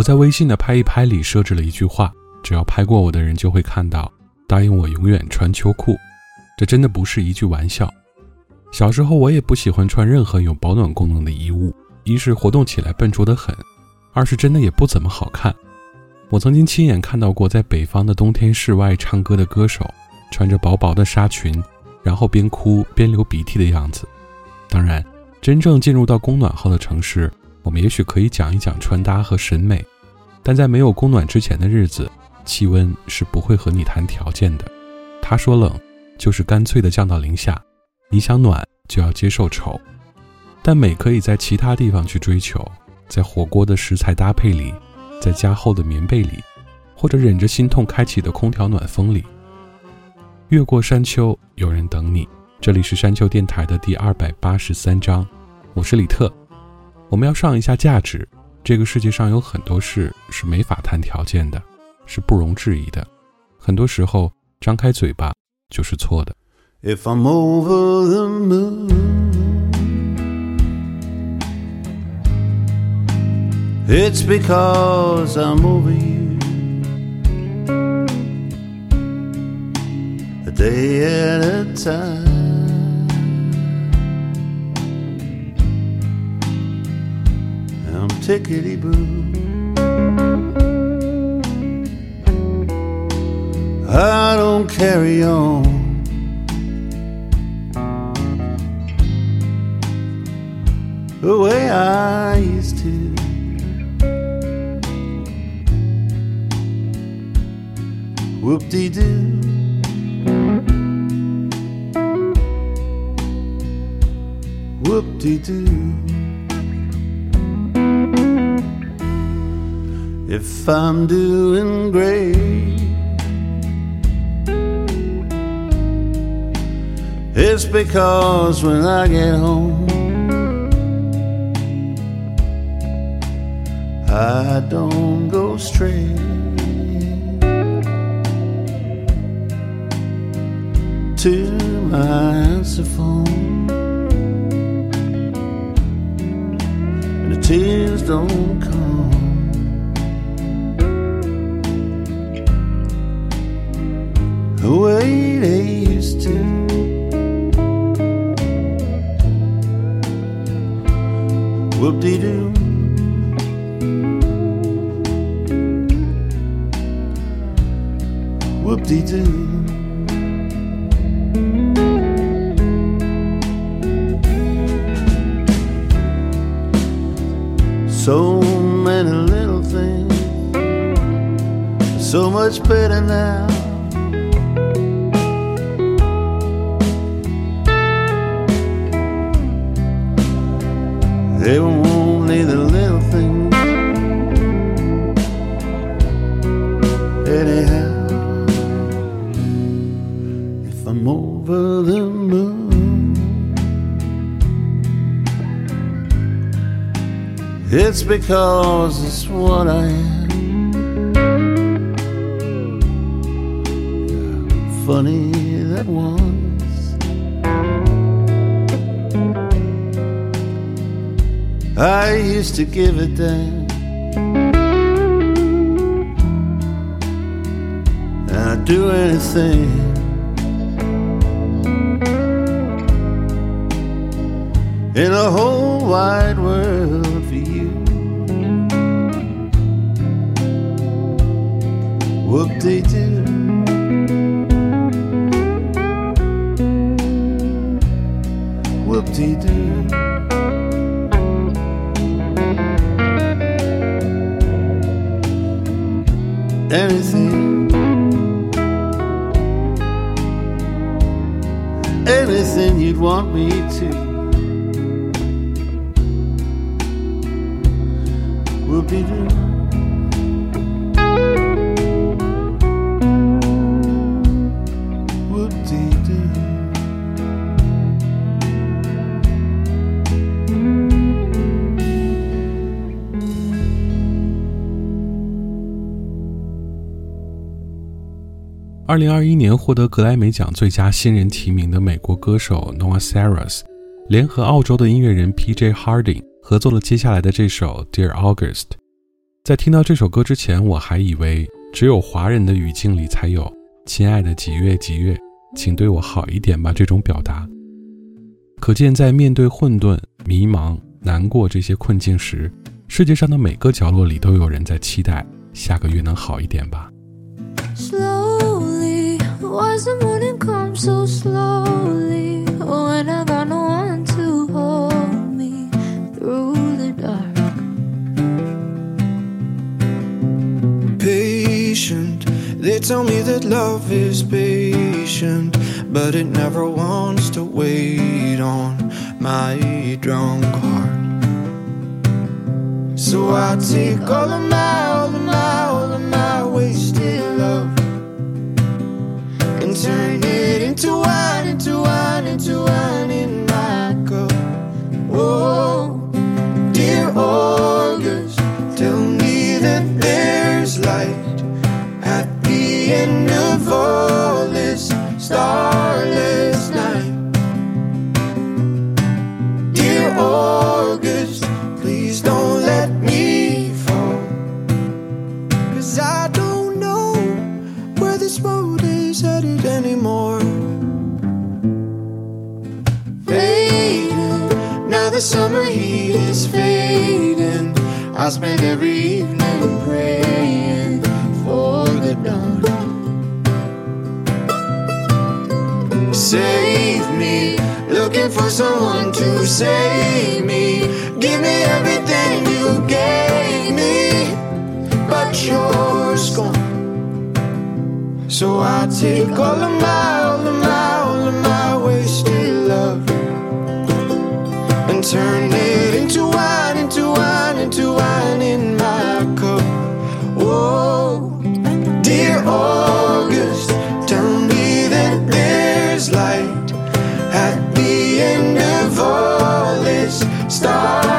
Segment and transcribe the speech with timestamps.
[0.00, 2.10] 我在微信的拍一拍里设置了一句话：
[2.42, 4.10] 只要拍过我的人就会看到，
[4.48, 5.94] 答应我永远穿秋裤。
[6.56, 7.92] 这真的不是一句玩笑。
[8.72, 11.70] 小时候我也不喜欢穿任何有保暖功能的衣物，
[12.04, 13.54] 一是活动起来笨拙得很，
[14.14, 15.54] 二是真的也不怎么好看。
[16.30, 19.86] 我曾经亲眼看到过在北方的冬天室外唱歌的歌手，
[20.32, 21.62] 穿着薄薄的纱裙，
[22.02, 24.08] 然后边哭边流鼻涕的样子。
[24.70, 25.04] 当然，
[25.42, 27.30] 真正进入到供暖后的城市，
[27.62, 29.84] 我们也许可以讲一讲穿搭和审美，
[30.42, 32.10] 但在没有供暖之前的日子，
[32.44, 34.64] 气温是不会和你谈条件的。
[35.20, 35.78] 他说冷，
[36.18, 37.54] 就是干脆的降到零下；
[38.10, 39.80] 你想暖，就要接受丑。
[40.62, 42.64] 但美可以在其他地方去追求，
[43.08, 44.74] 在火锅的食材搭配里，
[45.20, 46.42] 在加厚的棉被里，
[46.94, 49.24] 或者忍着心痛开启的空调暖风里。
[50.48, 52.28] 越过山丘，有人等你。
[52.60, 55.26] 这里是山丘电台的第二百八十三章，
[55.72, 56.30] 我是李特。
[57.08, 58.28] 我们要上一下价值。
[58.62, 61.60] 这个世界上有很多事是没法谈条件的，
[62.06, 63.06] 是不容置疑的。
[63.58, 65.32] 很多时候，张开嘴巴
[65.70, 66.34] 就是错的。
[66.82, 68.88] If I'm over the moon,
[73.88, 76.38] it's because I'm over you.
[80.46, 82.29] A day at a time.
[88.20, 89.30] Tickety boo.
[93.88, 95.80] I don't carry on.
[101.20, 102.90] the way I used to.
[108.40, 109.40] Whoop de doo.
[114.82, 116.09] Whoop de doo.
[120.40, 122.34] If I'm doing great,
[127.36, 129.86] it's because when I get home.
[134.08, 136.16] I don't go straight
[141.18, 141.52] to
[141.92, 142.06] my
[142.56, 143.68] answer phone,
[147.20, 148.69] and the tears don't come.
[154.60, 156.34] The way they used to.
[161.80, 162.52] Whoop de doo.
[168.70, 169.24] whoop de doo.
[177.88, 180.14] So many little things,
[181.98, 183.69] so much better now.
[191.40, 193.54] They were only the little things.
[197.26, 198.06] Anyhow,
[200.68, 203.14] if I'm over the moon,
[207.72, 210.28] it's because it's what I am.
[214.84, 215.32] Funny
[215.72, 216.49] that one.
[221.80, 223.72] I used to give it that.
[228.30, 229.70] I'd do anything.
[234.94, 237.70] In a whole wide world for you.
[242.28, 243.24] Whoop de doo.
[248.84, 249.79] Whoop de doo.
[256.72, 257.68] Anything.
[262.06, 263.90] Anything you'd want me to.
[268.68, 269.59] Whoopie doo.
[288.90, 293.60] 二零二一年获得格莱美奖最佳新人提名的美国歌手 Noah Cyrus，
[294.08, 295.72] 联合澳洲的音乐人 P.J.
[295.72, 298.62] Harding 合作了接下来的这首《Dear August》。
[299.44, 303.48] 在听到这首歌之前，我还以为只有华人的语境里才有
[303.86, 305.16] “亲爱的几月几月，
[305.54, 307.48] 请对我好一点吧”这种表达。
[308.58, 312.52] 可见，在面对混沌、迷茫、难过这些困境时，
[312.88, 316.89] 世界上的每个角落里都有人在期待下个月能好一点吧。
[319.50, 322.46] Why's the morning come so slowly?
[322.60, 325.68] Oh, when I got no one to hold me
[326.14, 327.40] through the dark.
[331.00, 332.26] patient.
[332.62, 335.56] They tell me that love is patient,
[335.92, 341.00] but it never wants to wait on my drunk heart.
[342.96, 347.79] So I take all of my, all of my, all of my wasted love
[349.70, 354.32] and turn it into wine, into wine, into wine in my cup.
[355.12, 356.10] Oh,
[356.72, 358.38] dear August,
[358.76, 361.19] tell me that there's light
[388.30, 391.02] I spend every evening praying
[391.42, 392.62] for the dawn.
[396.14, 400.82] Save me, looking for someone to save me.
[401.18, 404.32] Give me everything you gave me,
[405.08, 407.34] but you're gone.
[408.28, 413.10] So I take all of my, all of my, all of my wasted love
[414.88, 416.59] and turn it into wine,
[430.60, 431.09] star.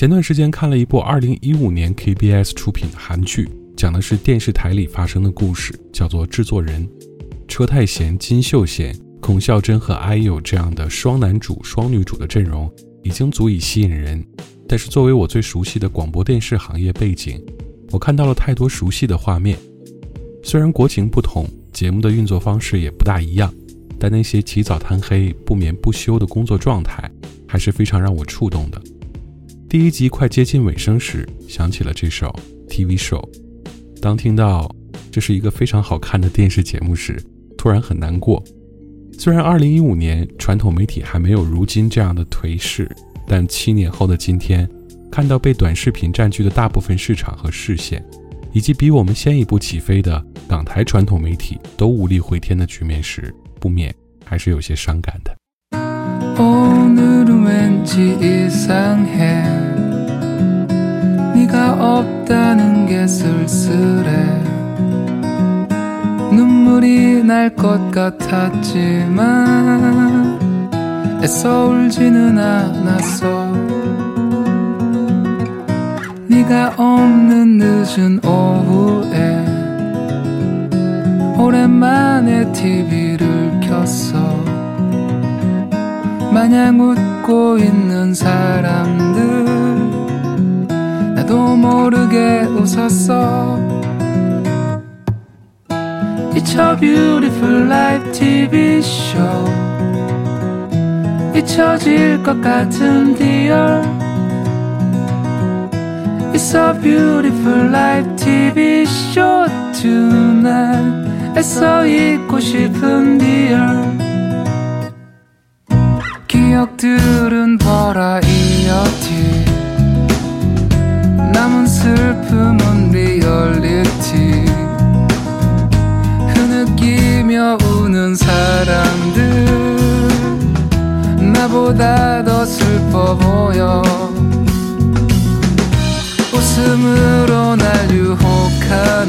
[0.00, 6.88] 前段时间看了一部2015年 KBS 出品的韩剧，讲的是电视台里发生的故事，叫做《制作人》。
[7.46, 14.24] 车太贤、金秀贤、孔孝真和 IU 这样的双男主、双女主的阵容已经足以吸引人。
[14.66, 17.38] 但是作为我最熟悉的广播电视行业背景，
[17.90, 19.58] 我看到了太多熟悉的画面。
[20.42, 23.52] 虽然国情不同，节目的运作方式也不大一样，
[23.98, 27.10] 但那些起早贪黑、不眠不休的工作状态，
[27.46, 28.80] 还是非常让我触动的。
[29.70, 32.34] 第一集快接近尾声时，想起了这首
[32.68, 33.24] TV Show。
[34.02, 34.68] 当听到
[35.12, 37.22] 这是一个非常好看的电视节目时，
[37.56, 38.42] 突然很难过。
[39.16, 42.90] 虽然2015年传统媒体还没有如今这样的颓势，
[43.28, 44.68] 但七年后的今天，
[45.08, 48.04] 看到被短视频占据的大部分市场和视线。
[48.52, 55.36] 以及比我们先一步起飞的港台传统媒体都无力回天的局面时，不免还是有些伤感的。
[57.44, 59.42] 왠지 이상해.
[61.34, 64.10] 네가 없다는 게 쓸쓸해.
[66.32, 69.20] 눈물이 날 것 같았지만
[71.22, 73.52] 애써 울지는 않았어.
[76.28, 79.44] 네가 없는 늦은 오후에
[81.38, 84.49] 오랜만에 TV를 켰어.
[86.32, 89.44] 마냥 웃고 있는 사람들
[91.16, 93.58] 나도 모르게 웃었어
[96.32, 99.50] It's a beautiful life TV show
[101.34, 103.82] 잊혀질 것 같은 dear
[106.32, 113.89] It's a beautiful life TV show tonight 애써 잊고 싶은 dear
[116.60, 119.44] 기억들은 버라이어티.
[121.32, 124.44] 남은 슬픔은 리얼리티.
[126.28, 129.46] 흐느끼며 우는 사람들.
[131.32, 133.82] 나보다 더 슬퍼 보여.
[136.34, 139.08] 웃음으로 날 유혹하는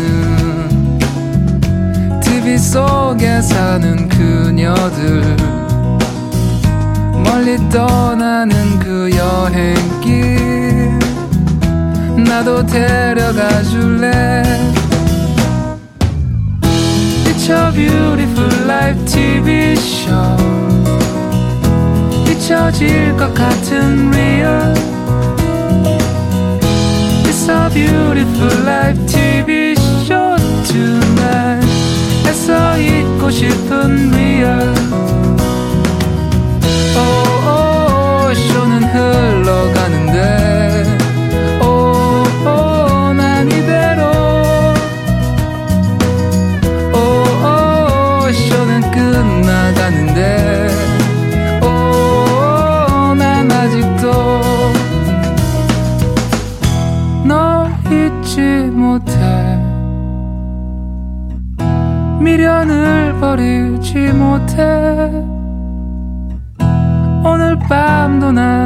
[2.22, 5.36] TV 속에 사는 그녀들
[7.32, 11.00] 멀리 떠나는 그 여행길
[12.28, 14.44] 나도 데려가 줄래
[17.24, 20.36] It's a beautiful life TV show
[22.30, 24.74] 잊혀질 것 같은 real
[27.24, 29.74] It's a beautiful life TV
[30.04, 30.36] show
[30.68, 31.66] tonight
[32.28, 35.31] 애써 잊고 싶은 real
[38.92, 40.18] 흘러가는데.
[41.62, 44.02] Oh, oh, 난 이대로.
[46.94, 50.70] Oh, oh, 쇼는 끝나가는데.
[53.18, 54.12] 난 아직도
[57.26, 59.14] 널 잊지 못해.
[62.20, 65.10] 미련을 버리지 못해.
[67.24, 68.61] 오늘 밤도 나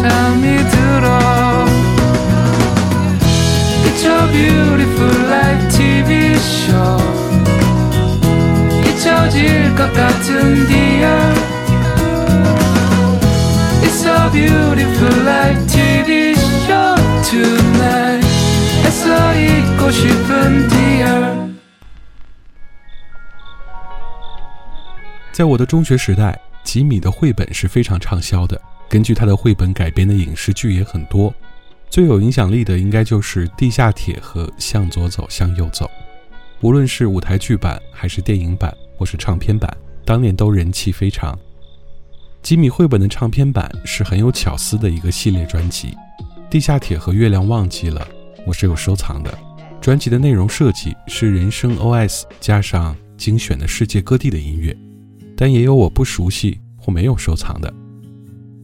[0.00, 1.66] 잠이 들어
[3.84, 6.98] It's a beautiful life TV show
[8.88, 11.34] 잊혀질 것 같은 dear
[13.82, 16.34] It's a beautiful life TV
[16.64, 18.26] show tonight
[18.86, 21.46] 애써 잊고 싶은 dear
[25.32, 28.58] 在我的中学时代，吉米的绘本是非常畅销的。
[28.91, 31.33] 根据他的绘本改编的影视剧也很多，
[31.89, 35.85] 最有影响力的应该就是《地下铁》和《向左走，向右走》。
[36.59, 41.33] 无论是舞台剧版，还是电影版，或是唱片版，当年都人气非常。
[42.41, 45.87] 吉米绘本的唱片版是很有巧思的一个系列专辑，
[46.49, 48.05] 《地下铁》和《月亮忘记了》，
[48.45, 49.33] 我是有收藏的。
[49.79, 54.75] 专辑的内容设计是人声 OS 加上精选的世界各地的音乐。
[55.37, 57.73] 但也有我不熟悉或没有收藏的，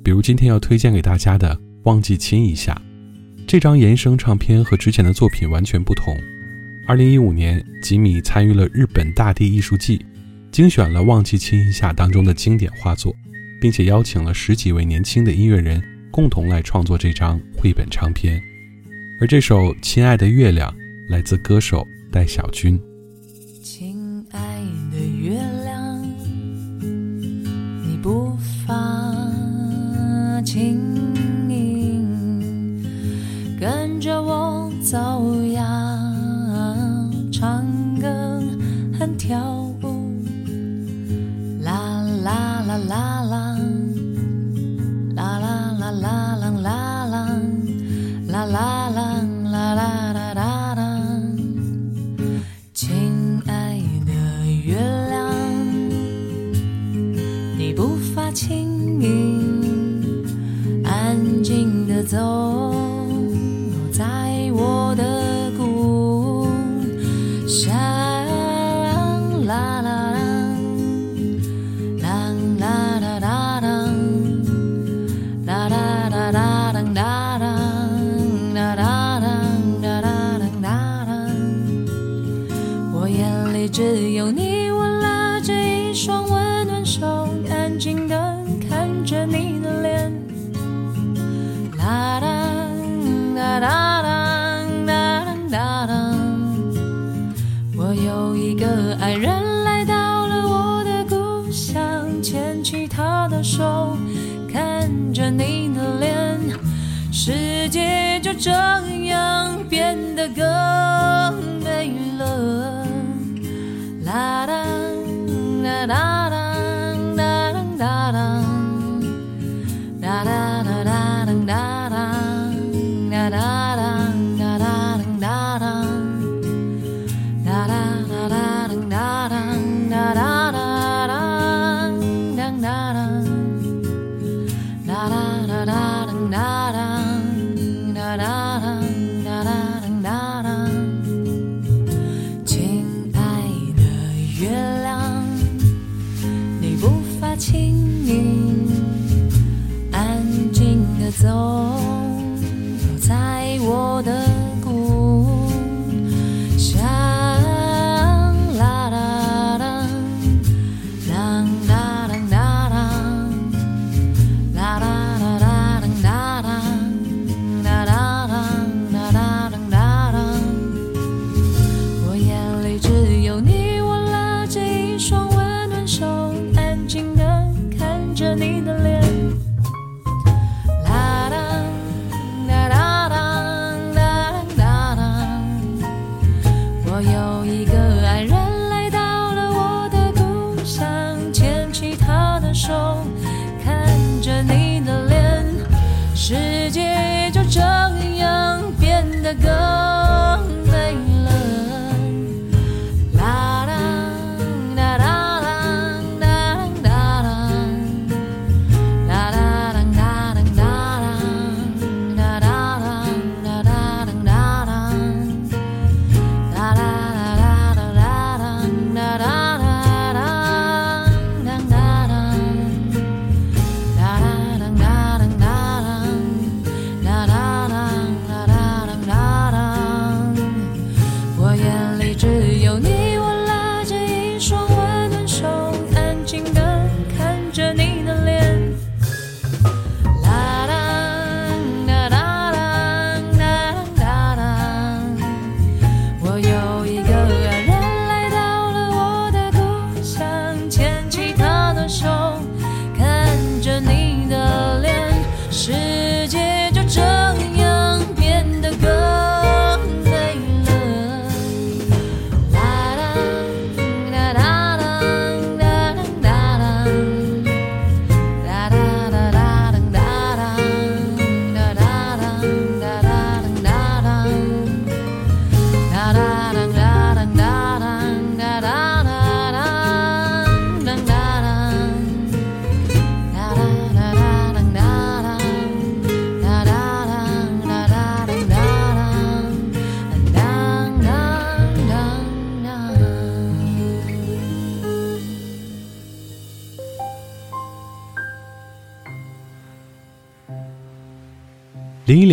[0.07, 2.81] 比如今天要推荐给大家的《忘记亲一下》
[3.45, 6.17] 这张原声唱片和之前的作品完全不同。
[6.87, 9.99] 二零一五年，吉米参与了日本大地艺术季，
[10.49, 13.13] 精选了《忘记亲一下》当中的经典画作，
[13.59, 18.41] 并且邀请了十几位年轻的音乐人共同来创作这张绘本唱片。
[19.19, 20.71] 而这首《亲爱的月亮》
[21.11, 22.79] 来自歌手戴小军。
[23.61, 24.39] 亲爱
[24.89, 25.37] 的月
[34.07, 34.97] 着我走
[35.51, 35.61] 呀
[37.29, 37.61] 唱
[37.99, 38.07] 歌
[38.97, 39.37] 和跳
[39.83, 40.23] 舞
[41.61, 43.57] 啦啦啦啦啦
[45.13, 46.26] 啦啦啦啦。
[144.39, 145.23] 月亮，
[146.62, 148.67] 你步伐轻盈，
[149.91, 150.23] 安
[150.54, 151.96] 静的走。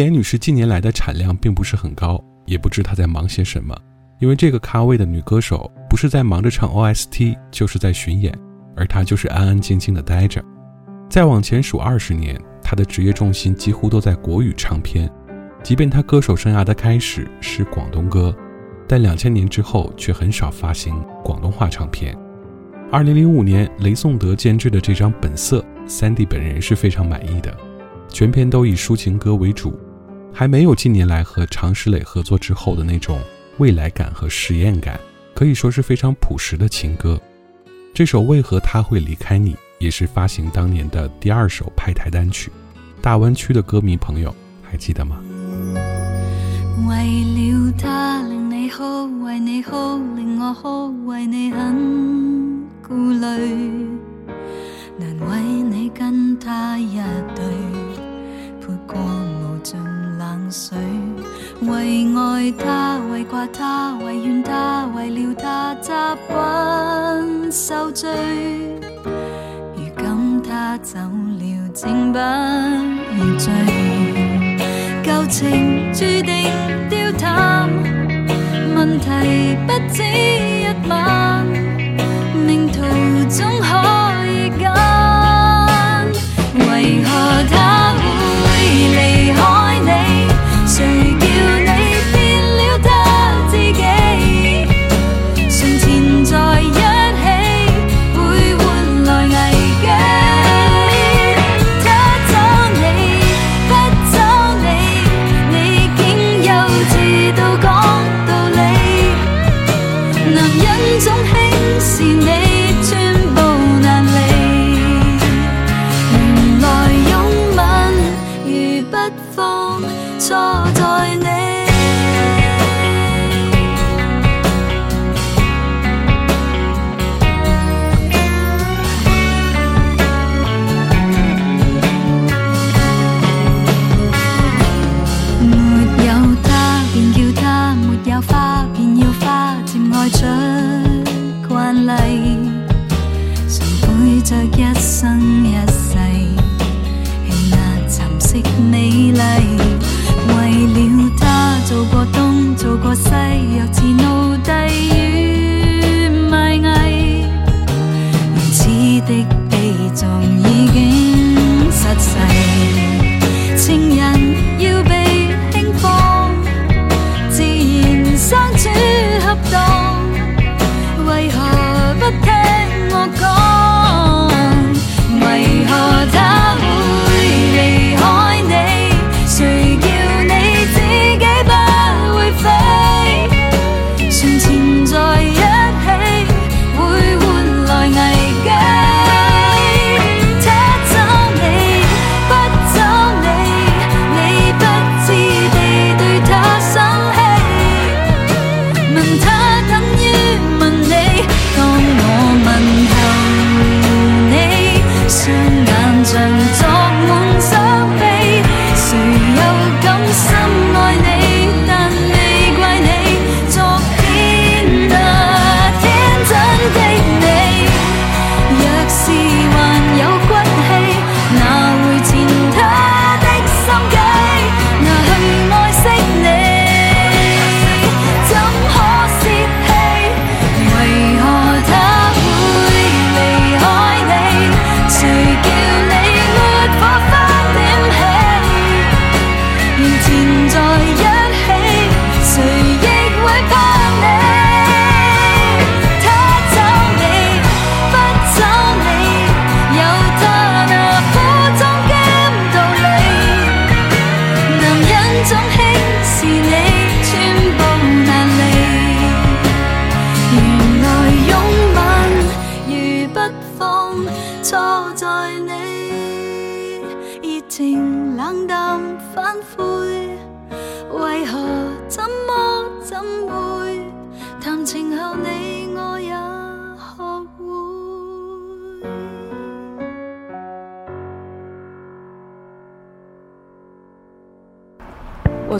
[0.04, 3.76] 严女士近年来的产量并不是很高，也不知她在忙些什么，
[4.20, 8.32] 因为这个咖位的女歌手不是在忙着唱 OST，就是在巡演，
[8.76, 10.44] 而她就是安安静静的待着。
[11.08, 15.10] 再往前数二十年，她的职业重心几乎都在国语唱片，
[15.62, 18.34] 即便她歌手生涯的开始是广东歌，
[18.86, 22.16] 但两千年之后却很少发行广东话唱片。
[22.92, 27.56] 二零零五年，雷颂德监制的这张《本色》，三弟本人是非常满意的。
[28.08, 29.76] 全篇都以抒情歌为主，
[30.36, 33.20] 还没有近年来和常石磊合作之后的那种
[33.58, 34.98] 未来感和实验感，
[35.32, 37.20] 可以说是非常朴实的情歌。
[37.94, 42.50] 这首《为何他会离开你》也是发行当年的第二首派台单曲。
[43.00, 45.22] 大湾区的歌迷朋友还记得吗？
[46.88, 48.82] 为了他令你哭，
[49.22, 49.70] 为你哭
[50.16, 53.86] 令我哭，为你很顾虑，
[54.98, 56.96] 难为你跟他一
[57.36, 57.44] 对，
[58.60, 58.98] 泼过
[60.50, 60.78] 水。
[61.62, 65.90] 为爱他，为挂他，为怨他，为了他习
[66.28, 68.10] 惯受罪。
[69.76, 72.24] 如今他走了，竟不要
[73.38, 73.50] 追。
[75.02, 76.50] 旧情注定
[76.88, 77.68] 凋淡，
[78.74, 79.08] 问题
[79.66, 81.46] 不止一晚，
[82.46, 82.80] 命途
[83.28, 83.93] 总可
[121.04, 121.53] 错在你。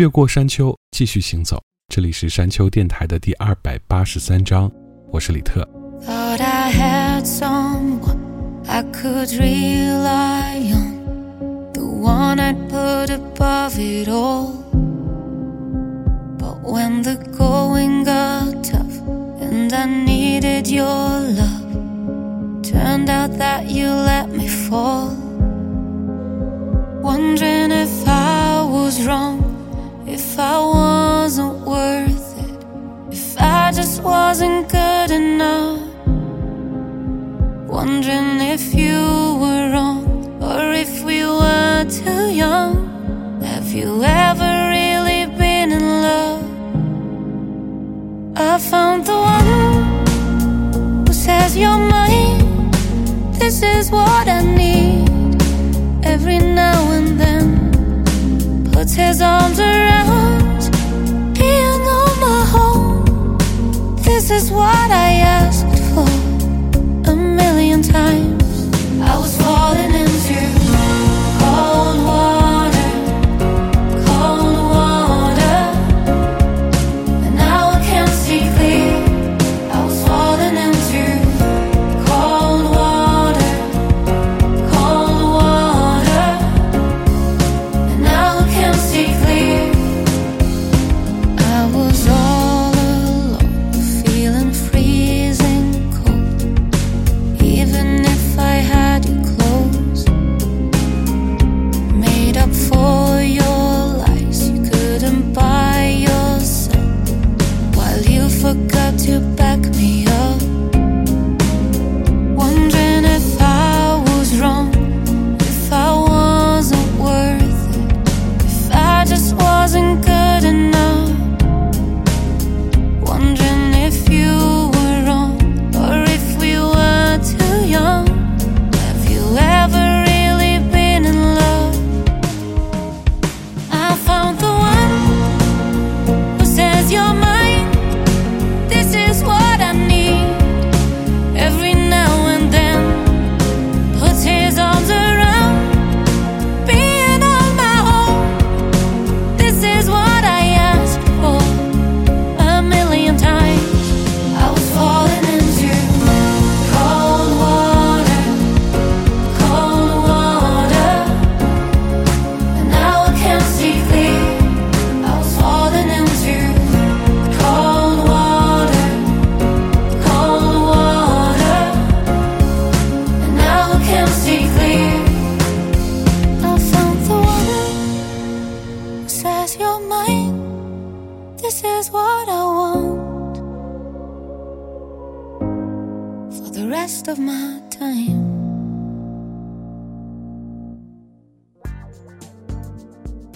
[0.00, 1.62] 越过山丘，继续行走。
[1.92, 4.72] 这里是山丘电台的第二百八十三章，
[5.10, 5.60] 我是李特。
[6.00, 8.16] Thought I had someone
[8.66, 14.64] I could rely on, the one i put above it all.
[16.38, 19.02] But when the going got tough
[19.38, 25.10] and I needed your love, turned out that you let me fall.
[27.02, 29.49] Wondering if I was wrong,
[30.12, 32.64] if I wasn't worth it,
[33.12, 35.80] if I just wasn't good enough.
[37.68, 38.98] Wondering if you
[39.42, 40.02] were wrong
[40.42, 42.74] or if we were too young.
[43.40, 46.44] Have you ever really been in love?
[48.36, 52.70] I found the one who says you're mine.
[53.38, 55.08] This is what I need
[56.04, 57.69] every now and then.
[58.80, 60.70] Puts his arms around
[61.38, 63.36] me and on my home.
[63.96, 66.08] This is what I asked for
[67.10, 68.70] a million times.
[69.02, 69.89] I was falling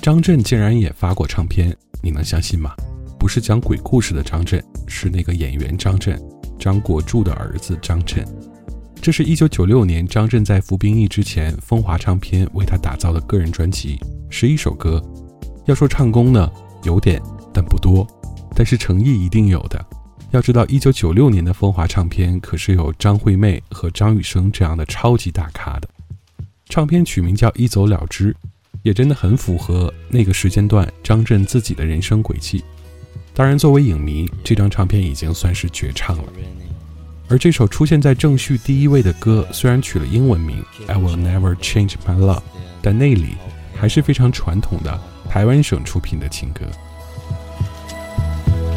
[0.04, 2.74] 张震竟然也发过唱片，你能相信吗？
[3.18, 6.22] 不是讲鬼故事的张震，是那个演员张震，
[6.58, 8.22] 张国柱的儿子张震。
[9.00, 15.02] 这是一九九六年张震在服兵役之前，风华唱片为他打造的个人专辑，十一首歌。
[15.64, 17.18] 要说唱功呢，有点，
[17.50, 18.06] 但不多；
[18.54, 19.82] 但是诚意一定有的。
[20.32, 25.88] 要知道，一九九六年的风华唱片可是有张惠妹和张雨生这样的超级大咖的。
[26.68, 28.34] 唱片取名叫《一走了之》，
[28.84, 32.62] 也真的很符合那个时间段张震自己的人生轨迹。
[33.32, 36.24] 当然，作为影迷，这张唱片已经算是绝唱了。
[37.26, 42.36] 而这首出现在正序第一位的歌，虽然取了英文名《I Will Never Change My Love》，
[42.82, 43.36] 但内里
[43.74, 46.66] 还是非常传统的台湾省出品的情歌。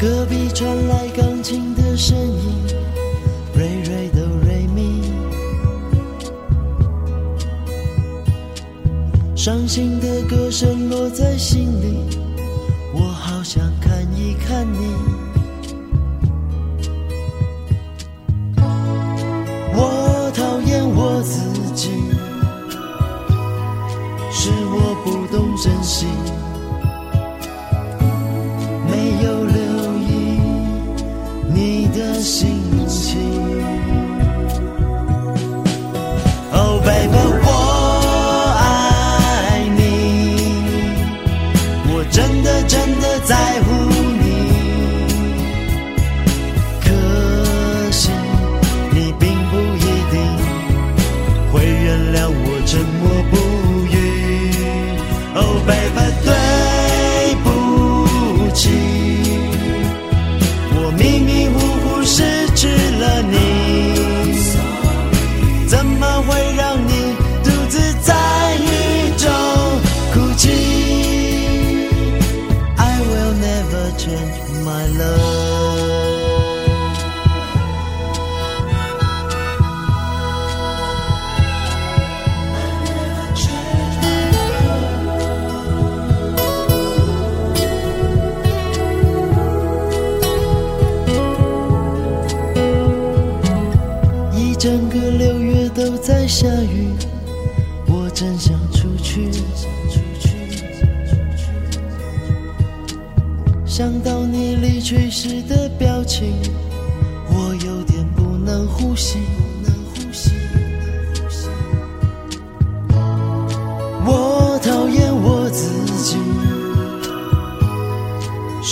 [0.00, 2.54] 隔壁传来钢琴的声音，
[3.54, 4.27] 瑞瑞的
[9.38, 12.18] 伤心的歌声落在心里，
[12.92, 14.92] 我好想看一看你。
[19.72, 21.38] 我讨厌我自
[21.72, 21.88] 己，
[24.32, 26.06] 是我不懂珍惜，
[28.88, 29.62] 没有留
[30.00, 30.40] 意
[31.54, 33.47] 你的心情。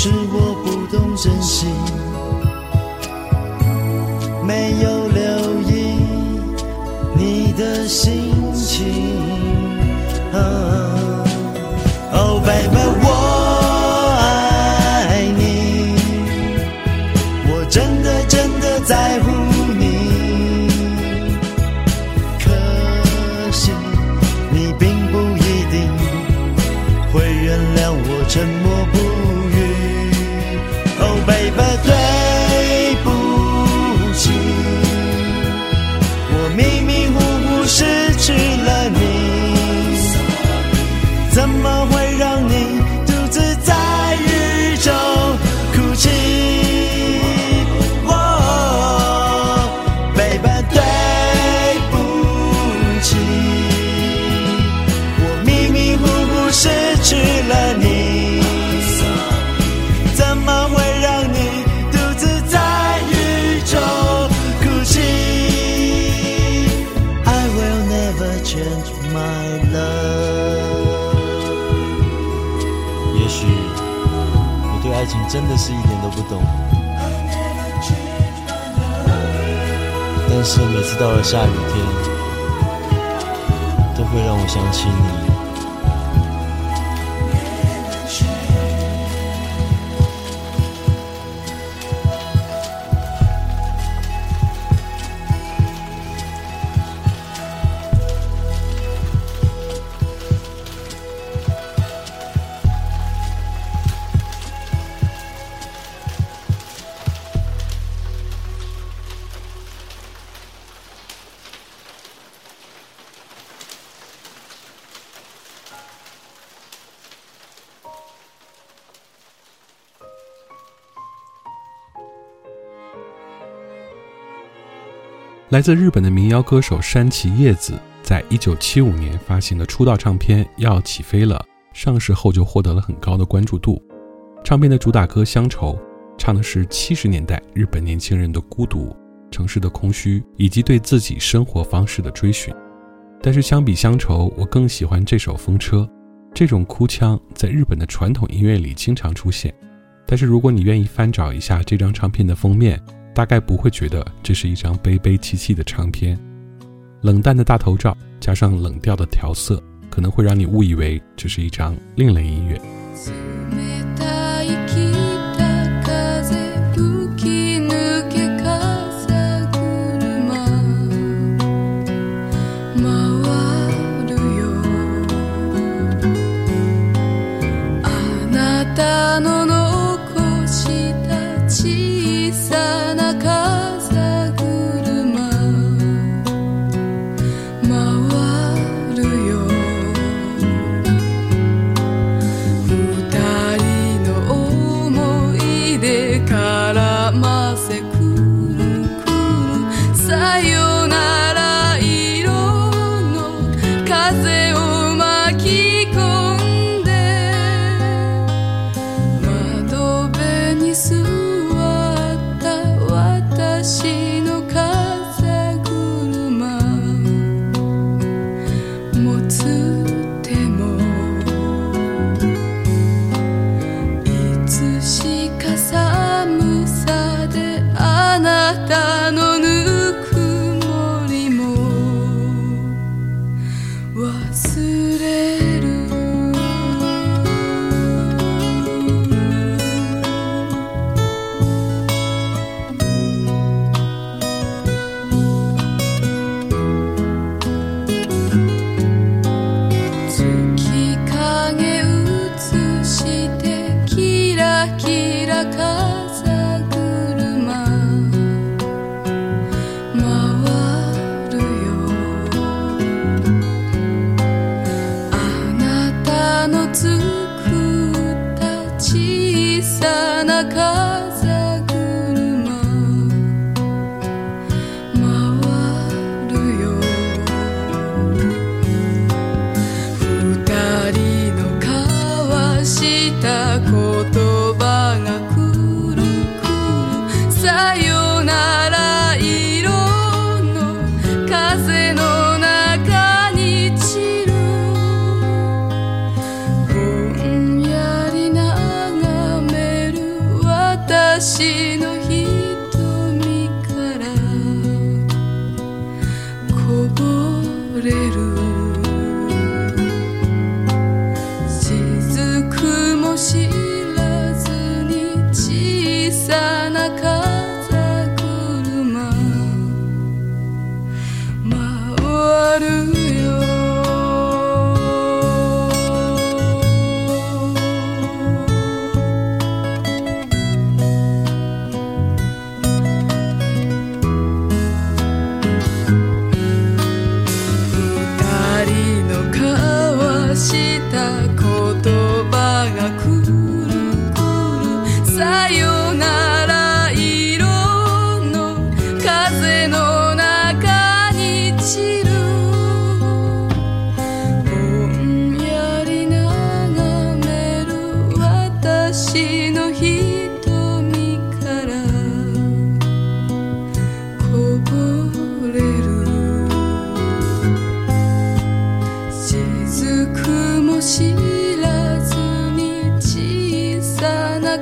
[0.07, 2.06] 是我不懂珍惜。
[75.37, 76.43] 真的是一点都不懂，
[80.31, 81.85] 但是每次到了下雨天，
[83.95, 85.16] 都会让我想起你。
[125.57, 131.43] 来自日本的民谣歌手山崎叶子，在一九七五年发行的出道唱片《要起飞了》
[131.73, 133.83] 上市后就获得了很高的关注度。
[134.45, 135.73] 唱片的主打歌《乡愁》
[136.19, 138.95] 唱的是七十年代日本年轻人的孤独、
[139.31, 142.55] 城市的空虚以及对自己生活方式的追寻。
[143.23, 145.79] 但是相比《乡愁》，我更喜欢这首《风车》。
[146.35, 149.55] 这种哭腔在日本的传统音乐里经常出现，
[150.07, 152.79] 但是如果你愿意翻找一下这张唱片的封面，
[153.17, 156.19] 大概不会觉得这是一张悲悲戚戚的唱片。
[157.01, 159.59] 冷淡的大头照加上冷调的调色，
[159.89, 162.61] 可能会让你误以为这是一张另类音乐。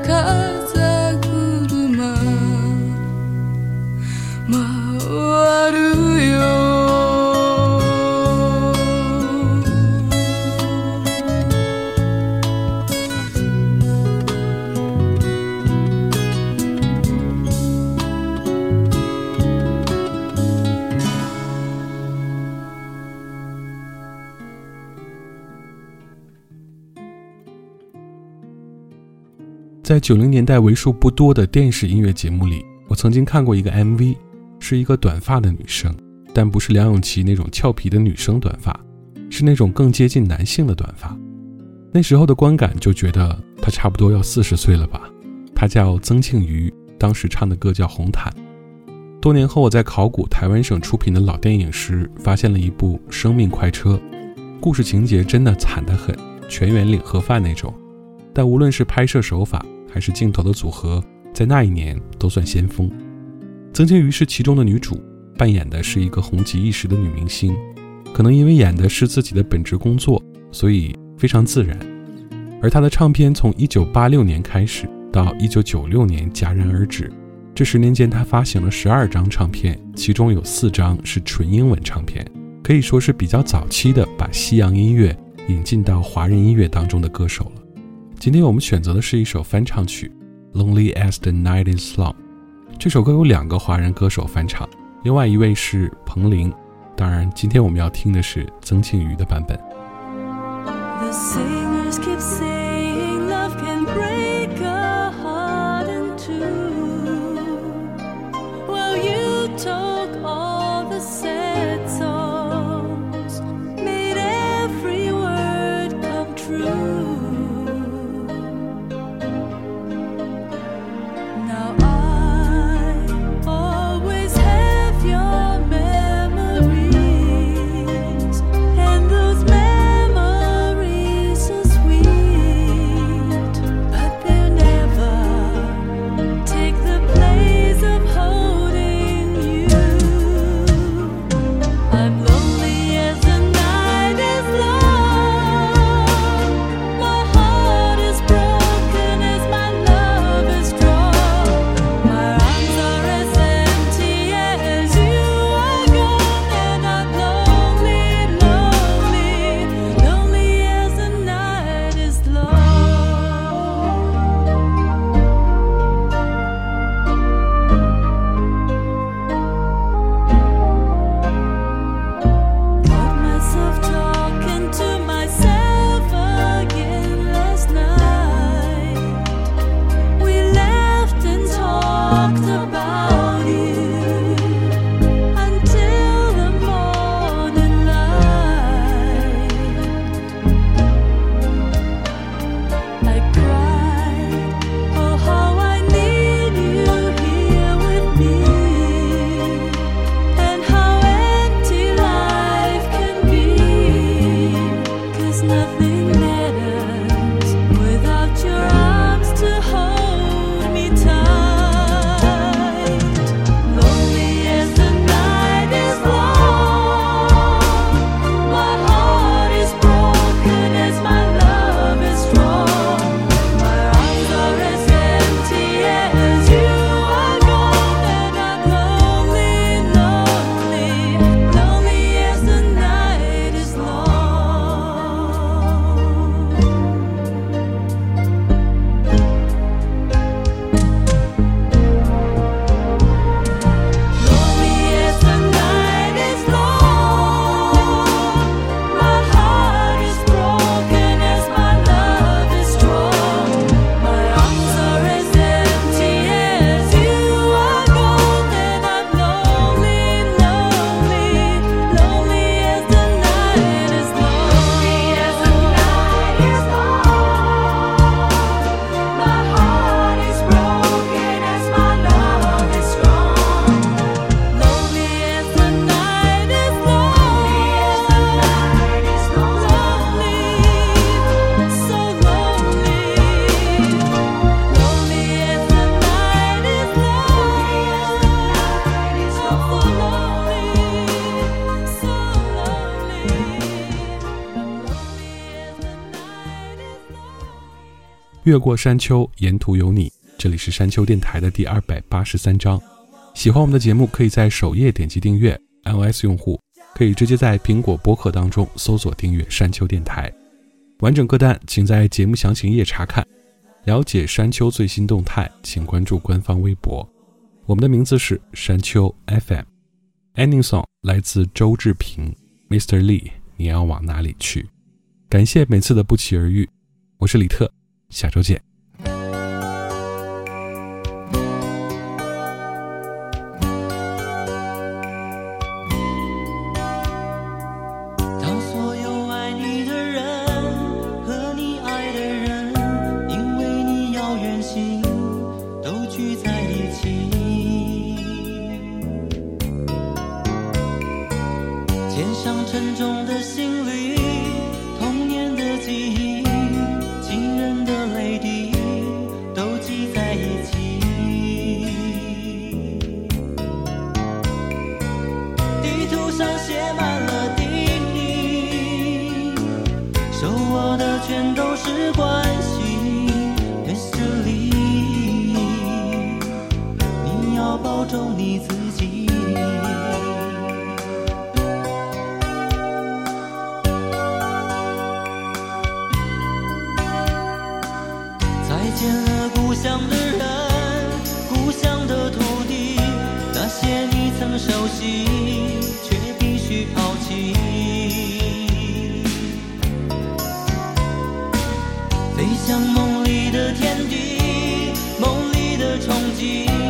[0.03, 0.84] cause
[29.85, 34.17] 在九零年代为数不多的电视音乐节目里，我曾经看过一个 MV，
[34.59, 35.95] 是一个短发的女生，
[36.33, 38.75] 但不是梁咏琪那种俏皮的女生短发，
[39.29, 41.15] 是那种更接近男性的短发。
[41.93, 45.03] 那时候的观感就觉得她差不多要四十岁了吧。
[45.55, 48.33] 她叫曾庆瑜，当时唱的歌叫《红毯》。
[49.21, 53.97] 多年后，我在考古台湾省出品的老电影时，发现了一部《生命快车》，
[54.61, 56.17] 故事情节真的惨得很，
[56.49, 57.71] 全员领盒饭那种。
[58.33, 59.65] 但无论是拍摄手法，
[59.95, 61.01] 还是镜头的组合，
[61.33, 62.91] 在那一年都算先锋。
[63.73, 65.01] 曾庆瑜是其中的女主，
[65.39, 67.55] 扮演的是一个红极一时的女明星。
[68.13, 70.21] 可能因为演的是自己的本职工作，
[70.51, 71.79] 所以非常自然。
[72.61, 77.09] 而她的唱片从1986年开始到一九九六年戛然而止。
[77.55, 82.27] 这十年间，他发行了十二张唱片，其中有四张是纯英文唱片，
[82.65, 85.17] 可以说是比较早期的把西洋音乐
[85.47, 87.64] 引进到华人音乐当中的歌手了。
[88.25, 90.11] 今天我们选择的是一首翻唱曲
[90.59, 92.13] 《Lonely as the Night Is Long》。
[92.79, 94.67] 这首歌有两个华人歌手翻唱，
[95.03, 96.51] 另外一位是彭羚。
[96.97, 99.61] 当然，今天我们要听的是曾庆瑜的版本。
[298.45, 300.13] 越过山丘，沿途有你。
[300.37, 302.79] 这里是山丘电台的第二百八十三章。
[303.33, 305.59] 喜欢我们的节目，可以在首页点击订阅。
[305.85, 306.61] iOS 用户
[306.95, 310.31] 可以直接在苹果播客当中搜索订阅山丘电台。
[310.99, 313.27] 完整歌单请在节目详情页查看。
[313.85, 317.09] 了解山丘最新动态，请关注官方微博。
[317.65, 319.65] 我们的名字是山丘 FM。
[320.35, 322.37] Ending song 来自周志平
[322.69, 323.01] ，Mr.
[323.01, 324.69] Lee，你要往哪里去？
[325.31, 326.69] 感谢每次的不期而遇。
[327.17, 327.71] 我是李特。
[328.15, 328.74] 下周见。
[371.27, 373.31] 全都是关心
[373.87, 374.45] ，Mr.
[374.45, 375.57] Lee，
[377.25, 378.84] 你要保重你自己。
[406.45, 406.84] 的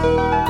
[0.00, 0.47] 在